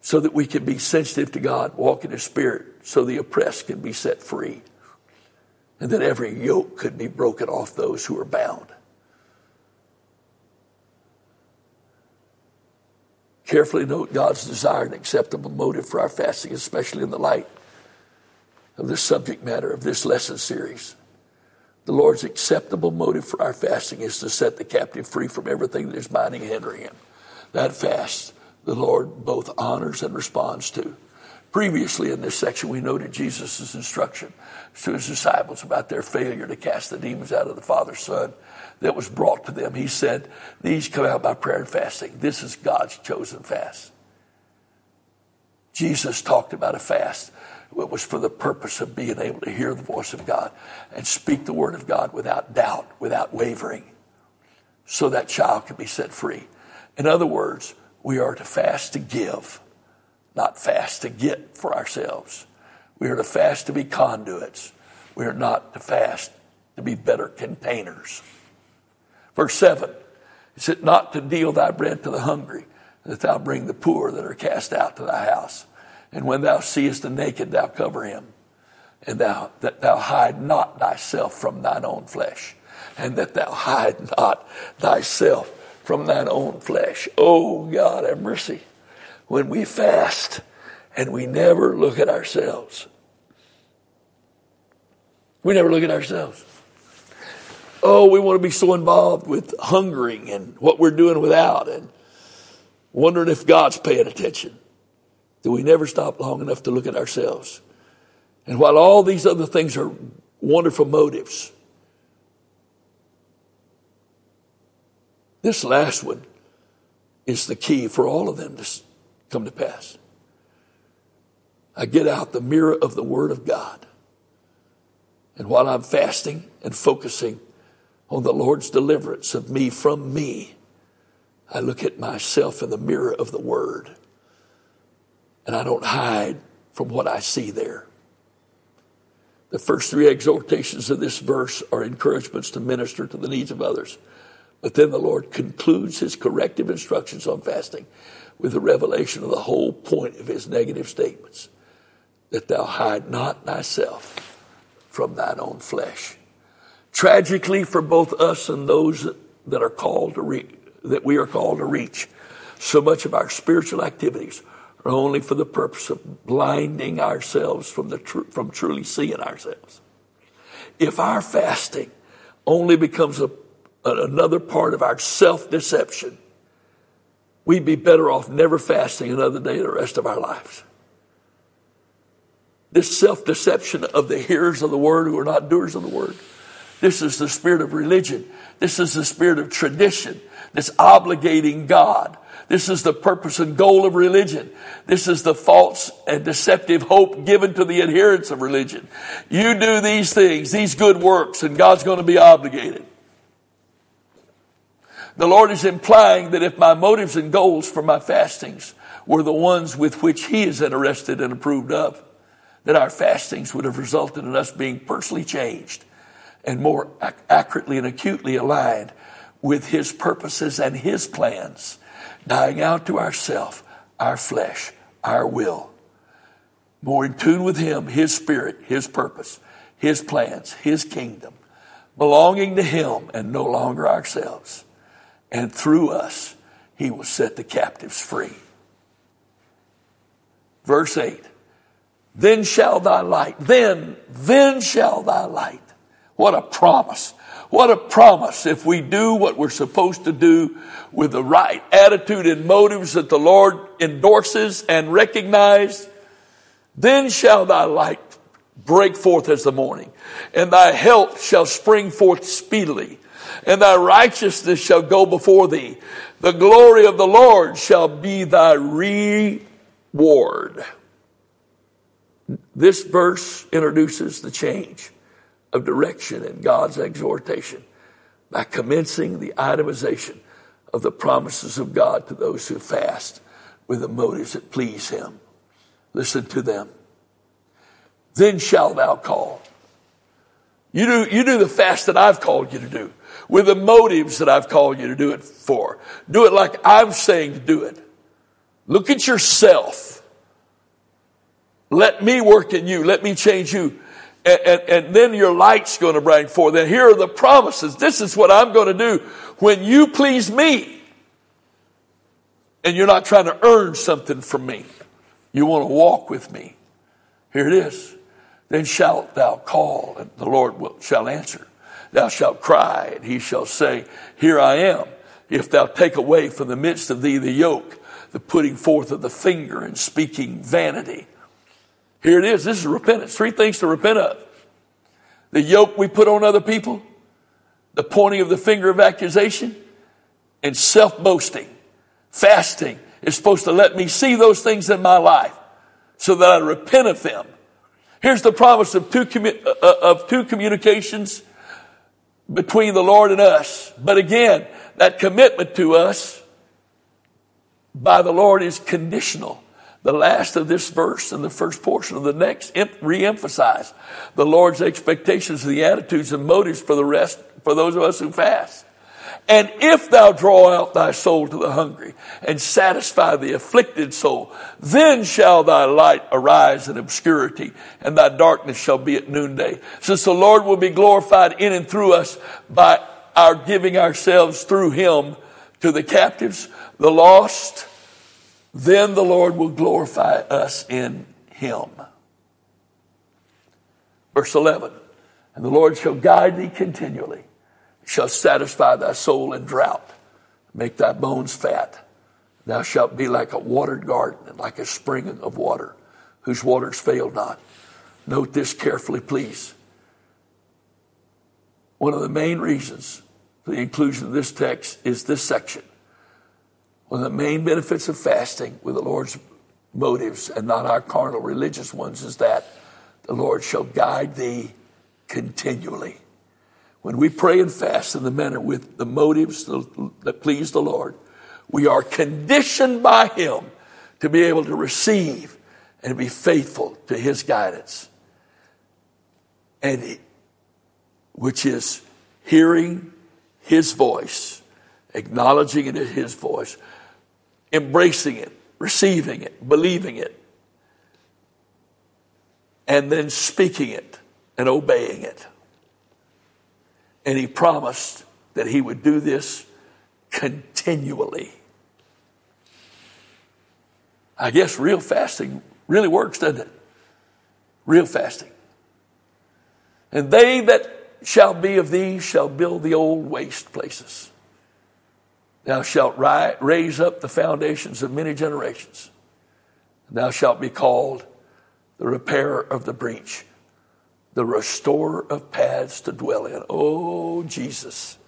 [0.00, 3.66] so that we can be sensitive to God, walk in His Spirit, so the oppressed
[3.66, 4.62] can be set free,
[5.78, 8.66] and that every yoke could be broken off those who are bound.
[13.50, 17.48] Carefully note God's desired and acceptable motive for our fasting, especially in the light
[18.78, 20.94] of this subject matter of this lesson series.
[21.84, 25.88] The Lord's acceptable motive for our fasting is to set the captive free from everything
[25.88, 26.94] that is binding and hindering him.
[27.50, 28.32] That fast
[28.64, 30.96] the Lord both honors and responds to.
[31.52, 34.32] Previously in this section, we noted Jesus' instruction
[34.82, 38.32] to his disciples about their failure to cast the demons out of the Father's Son
[38.80, 39.74] that was brought to them.
[39.74, 42.18] He said, These come out by prayer and fasting.
[42.18, 43.92] This is God's chosen fast.
[45.72, 47.32] Jesus talked about a fast
[47.76, 50.52] that was for the purpose of being able to hear the voice of God
[50.94, 53.84] and speak the word of God without doubt, without wavering,
[54.86, 56.46] so that child could be set free.
[56.96, 59.60] In other words, we are to fast to give,
[60.34, 62.46] not fast to get for ourselves.
[62.98, 64.72] We are to fast to be conduits.
[65.14, 66.32] We are not to fast
[66.76, 68.22] to be better containers.
[69.34, 69.90] Verse 7
[70.56, 72.66] is it not to deal thy bread to the hungry,
[73.04, 75.64] that thou bring the poor that are cast out to thy house?
[76.12, 78.26] And when thou seest the naked, thou cover him,
[79.06, 82.56] and thou, that thou hide not thyself from thine own flesh,
[82.98, 84.46] and that thou hide not
[84.78, 85.50] thyself
[85.90, 87.08] from thine own flesh.
[87.18, 88.60] Oh, God, have mercy.
[89.26, 90.40] When we fast
[90.96, 92.86] and we never look at ourselves,
[95.42, 96.44] we never look at ourselves.
[97.82, 101.88] Oh, we want to be so involved with hungering and what we're doing without and
[102.92, 104.56] wondering if God's paying attention
[105.42, 107.62] that we never stop long enough to look at ourselves.
[108.46, 109.90] And while all these other things are
[110.40, 111.50] wonderful motives,
[115.42, 116.24] This last one
[117.26, 118.68] is the key for all of them to
[119.30, 119.98] come to pass.
[121.76, 123.86] I get out the mirror of the Word of God.
[125.36, 127.40] And while I'm fasting and focusing
[128.10, 130.56] on the Lord's deliverance of me from me,
[131.48, 133.96] I look at myself in the mirror of the Word
[135.46, 136.36] and I don't hide
[136.72, 137.86] from what I see there.
[139.50, 143.60] The first three exhortations of this verse are encouragements to minister to the needs of
[143.60, 143.98] others.
[144.60, 147.86] But then the Lord concludes his corrective instructions on fasting
[148.38, 151.48] with the revelation of the whole point of his negative statements
[152.30, 154.36] that thou hide not thyself
[154.88, 156.16] from thine own flesh.
[156.92, 159.08] Tragically, for both us and those
[159.46, 160.50] that are called to reach,
[160.84, 162.08] that we are called to reach,
[162.58, 164.42] so much of our spiritual activities
[164.84, 169.80] are only for the purpose of blinding ourselves from the tr- from truly seeing ourselves.
[170.78, 171.90] If our fasting
[172.46, 173.30] only becomes a,
[173.84, 176.18] another part of our self deception,
[177.44, 180.64] we'd be better off never fasting another day the rest of our lives.
[182.72, 185.88] This self deception of the hearers of the word who are not doers of the
[185.88, 186.16] word.
[186.80, 188.30] This is the spirit of religion.
[188.58, 190.20] This is the spirit of tradition
[190.52, 192.16] that's obligating God
[192.50, 194.50] this is the purpose and goal of religion.
[194.86, 198.88] This is the false and deceptive hope given to the adherents of religion.
[199.28, 202.84] You do these things, these good works, and God's going to be obligated.
[205.20, 208.72] The Lord is implying that if my motives and goals for my fastings
[209.04, 212.02] were the ones with which He is interested and approved of,
[212.64, 215.84] that our fastings would have resulted in us being personally changed
[216.42, 218.94] and more ac- accurately and acutely aligned
[219.42, 221.78] with His purposes and His plans
[222.26, 223.62] dying out to ourself,
[223.98, 224.72] our flesh,
[225.04, 225.70] our will.
[226.80, 229.38] More in tune with Him, His Spirit, His purpose,
[229.76, 231.34] His plans, His kingdom,
[231.98, 234.64] belonging to Him and no longer ourselves.
[235.30, 236.34] And through us,
[236.76, 238.34] He will set the captives free.
[240.64, 241.20] Verse 8
[242.14, 245.62] Then shall thy light, then, then shall thy light.
[246.16, 247.12] What a promise.
[247.48, 250.56] What a promise if we do what we're supposed to do
[250.92, 255.88] with the right attitude and motives that the Lord endorses and recognizes.
[256.76, 258.00] Then shall thy light
[258.64, 259.92] break forth as the morning,
[260.34, 262.98] and thy help shall spring forth speedily,
[263.44, 265.78] and thy righteousness shall go before thee.
[266.20, 269.44] The glory of the Lord shall be thy reward.
[272.54, 274.90] This verse introduces the change
[275.52, 277.64] of direction in God's exhortation
[278.30, 280.18] by commencing the itemization
[280.72, 283.20] of the promises of God to those who fast
[283.66, 285.18] with the motives that please Him.
[285.92, 286.68] Listen to them.
[288.14, 289.42] Then shalt thou call.
[290.72, 292.92] You do, you do the fast that I've called you to do
[293.30, 295.78] with the motives that I've called you to do it for.
[296.10, 297.78] Do it like I'm saying to do it.
[298.66, 300.02] Look at yourself.
[301.70, 302.84] Let me work in you.
[302.84, 303.80] Let me change you
[304.24, 306.54] and, and, and, then your light's going to bring forth.
[306.54, 307.76] And here are the promises.
[307.76, 309.02] This is what I'm going to do
[309.38, 310.82] when you please me.
[312.62, 314.66] And you're not trying to earn something from me.
[315.32, 316.54] You want to walk with me.
[317.32, 317.96] Here it is.
[318.50, 321.46] Then shalt thou call, and the Lord will, shall answer.
[321.92, 323.84] Thou shalt cry, and he shall say,
[324.16, 324.86] Here I am.
[325.28, 327.78] If thou take away from the midst of thee the yoke,
[328.12, 331.06] the putting forth of the finger and speaking vanity,
[332.02, 332.44] here it is.
[332.44, 333.14] This is repentance.
[333.16, 334.24] Three things to repent of.
[335.32, 336.82] The yoke we put on other people,
[337.74, 339.54] the pointing of the finger of accusation,
[340.42, 341.48] and self-boasting.
[342.10, 345.36] Fasting is supposed to let me see those things in my life
[345.96, 347.26] so that I repent of them.
[348.02, 351.22] Here's the promise of two, commu- uh, uh of two communications
[352.32, 353.72] between the Lord and us.
[353.78, 356.22] But again, that commitment to us
[357.74, 359.42] by the Lord is conditional.
[359.82, 362.52] The last of this verse and the first portion of the next
[362.82, 363.72] re-emphasize
[364.14, 368.12] the Lord's expectations, the attitudes and motives for the rest, for those of us who
[368.12, 368.66] fast.
[369.30, 374.32] And if thou draw out thy soul to the hungry and satisfy the afflicted soul,
[374.58, 379.60] then shall thy light arise in obscurity and thy darkness shall be at noonday.
[379.80, 382.18] Since the Lord will be glorified in and through us
[382.50, 385.14] by our giving ourselves through him
[385.60, 387.68] to the captives, the lost,
[388.52, 391.70] then the Lord will glorify us in him.
[394.12, 394.72] Verse 11,
[395.36, 397.22] and the Lord shall guide thee continually,
[397.90, 399.90] shall satisfy thy soul in drought,
[400.54, 401.84] make thy bones fat.
[402.46, 405.74] Thou shalt be like a watered garden and like a spring of water,
[406.20, 407.40] whose waters fail not.
[408.06, 409.54] Note this carefully, please.
[411.78, 413.02] One of the main reasons
[413.42, 415.64] for the inclusion of this text is this section.
[416.86, 419.18] One of the main benefits of fasting with the Lord's
[419.74, 422.46] motives and not our carnal religious ones is that
[423.02, 424.52] the Lord shall guide thee
[425.08, 425.96] continually.
[426.82, 430.94] When we pray and fast in the manner with the motives that please the Lord,
[431.50, 433.44] we are conditioned by Him
[434.00, 435.36] to be able to receive
[435.82, 437.88] and be faithful to His guidance.
[439.62, 439.98] And
[441.12, 441.82] which is
[442.24, 442.92] hearing
[443.40, 444.40] His voice,
[444.94, 446.56] acknowledging it as His voice,
[447.52, 450.16] embracing it, receiving it, believing it,
[452.66, 453.98] and then speaking it
[454.38, 455.26] and obeying it.
[457.04, 459.46] And he promised that he would do this
[460.10, 461.32] continually.
[464.18, 466.48] I guess real fasting really works, doesn't it?
[467.64, 468.30] Real fasting.
[469.92, 470.68] And they that
[471.02, 474.10] shall be of thee shall build the old waste places.
[475.44, 478.90] Thou shalt ri- raise up the foundations of many generations.
[479.90, 481.04] Thou shalt be called
[481.78, 483.24] the repairer of the breach
[484.14, 486.42] the restorer of paths to dwell in.
[486.50, 487.98] Oh, Jesus,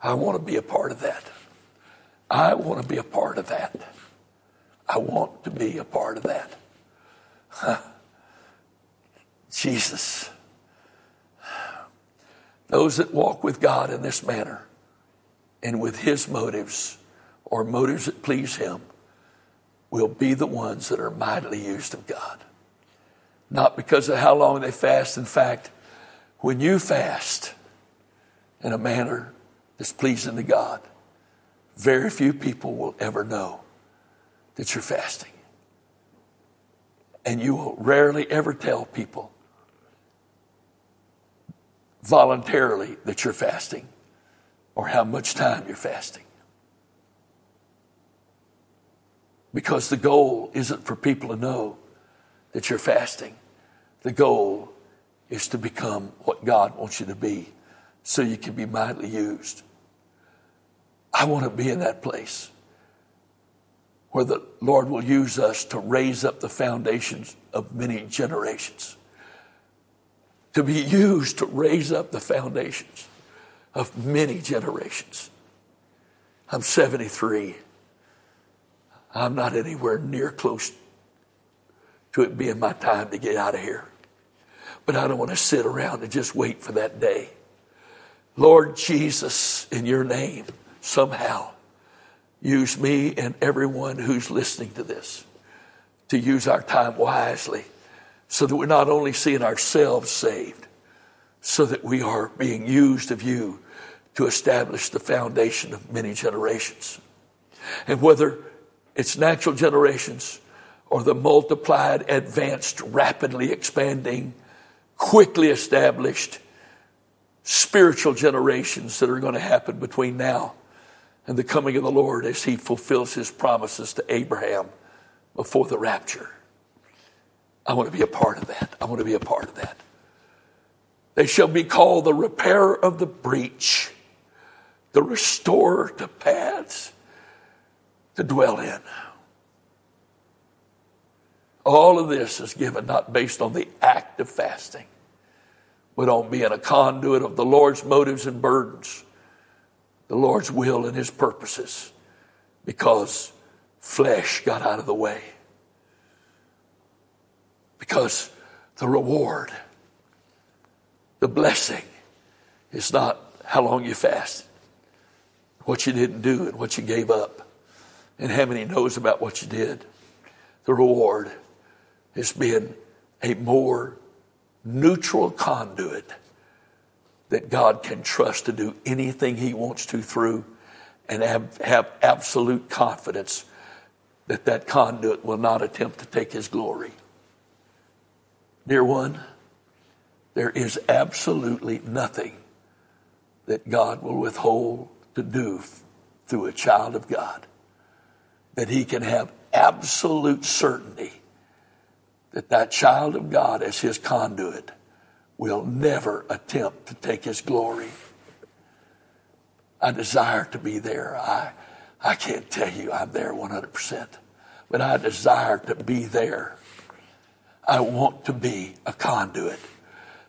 [0.00, 1.24] I want to be a part of that.
[2.30, 3.94] I want to be a part of that.
[4.88, 6.58] I want to be a part of that.
[9.50, 10.30] Jesus.
[12.68, 14.66] Those that walk with God in this manner
[15.62, 16.98] and with His motives
[17.44, 18.80] or motives that please Him
[19.90, 22.38] will be the ones that are mightily used of God
[23.52, 25.18] not because of how long they fast.
[25.18, 25.70] In fact,
[26.38, 27.54] when you fast
[28.62, 29.32] in a manner
[29.76, 30.80] that's pleasing to God,
[31.76, 33.60] very few people will ever know
[34.54, 35.30] that you're fasting.
[37.24, 39.30] And you will rarely ever tell people
[42.02, 43.86] voluntarily that you're fasting
[44.74, 46.24] or how much time you're fasting.
[49.52, 51.76] Because the goal isn't for people to know
[52.52, 53.36] that you're fasting.
[54.02, 54.72] The goal
[55.30, 57.48] is to become what God wants you to be
[58.02, 59.62] so you can be mightily used.
[61.14, 62.50] I want to be in that place
[64.10, 68.96] where the Lord will use us to raise up the foundations of many generations.
[70.54, 73.08] To be used to raise up the foundations
[73.74, 75.30] of many generations.
[76.50, 77.56] I'm 73.
[79.14, 80.72] I'm not anywhere near close
[82.12, 83.86] to it being my time to get out of here.
[84.84, 87.28] But I don't want to sit around and just wait for that day.
[88.36, 90.46] Lord Jesus, in your name,
[90.80, 91.50] somehow,
[92.40, 95.24] use me and everyone who's listening to this
[96.08, 97.64] to use our time wisely
[98.28, 100.66] so that we're not only seeing ourselves saved,
[101.40, 103.60] so that we are being used of you
[104.14, 107.00] to establish the foundation of many generations.
[107.86, 108.38] And whether
[108.94, 110.40] it's natural generations
[110.88, 114.34] or the multiplied, advanced, rapidly expanding
[114.96, 116.38] quickly established
[117.42, 120.54] spiritual generations that are going to happen between now
[121.26, 124.66] and the coming of the Lord as he fulfills his promises to Abraham
[125.34, 126.30] before the rapture.
[127.64, 128.74] I want to be a part of that.
[128.80, 129.76] I want to be a part of that.
[131.14, 133.90] They shall be called the repairer of the breach,
[134.92, 136.92] the restorer to paths
[138.16, 138.80] to dwell in.
[141.64, 144.86] All of this is given not based on the act of fasting,
[145.96, 149.04] but on being a conduit of the Lord's motives and burdens,
[150.08, 151.92] the Lord's will and His purposes,
[152.64, 153.32] because
[153.80, 155.22] flesh got out of the way.
[157.78, 158.30] Because
[158.76, 159.52] the reward,
[161.20, 161.84] the blessing,
[162.72, 164.46] is not how long you fast,
[165.60, 167.46] what you didn't do and what you gave up,
[168.18, 169.84] and how many knows about what you did.
[170.64, 171.30] The reward
[172.14, 172.74] is being
[173.22, 173.96] a more
[174.64, 176.10] neutral conduit
[177.30, 180.44] that God can trust to do anything He wants to through
[181.08, 183.44] and have, have absolute confidence
[184.26, 186.92] that that conduit will not attempt to take His glory.
[188.66, 189.20] Dear one,
[190.34, 192.36] there is absolutely nothing
[193.46, 195.62] that God will withhold to do
[196.26, 197.46] through a child of God
[198.54, 201.21] that He can have absolute certainty
[202.32, 204.70] that that child of God as his conduit
[205.38, 207.90] will never attempt to take his glory.
[209.80, 211.16] I desire to be there.
[211.16, 211.52] I,
[212.00, 214.08] I can't tell you I'm there 100%,
[214.70, 216.56] but I desire to be there.
[217.66, 219.60] I want to be a conduit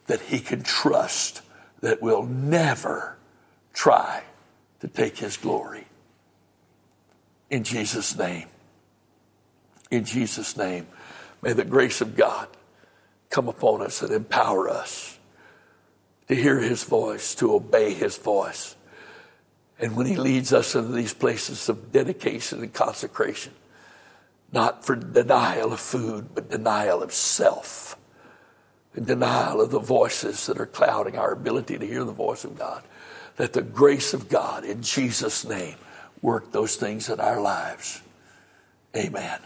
[0.07, 1.41] that he can trust
[1.81, 3.17] that will never
[3.73, 4.23] try
[4.79, 5.85] to take his glory.
[7.49, 8.47] In Jesus' name.
[9.91, 10.87] In Jesus' name.
[11.43, 12.47] May the grace of God
[13.29, 15.19] come upon us and empower us
[16.29, 18.77] to hear his voice, to obey his voice.
[19.77, 23.51] And when he leads us into these places of dedication and consecration,
[24.53, 27.97] not for denial of food, but denial of self,
[28.93, 32.57] and denial of the voices that are clouding our ability to hear the voice of
[32.57, 32.83] God,
[33.35, 35.75] that the grace of God in Jesus' name
[36.21, 38.01] work those things in our lives.
[38.95, 39.39] Amen.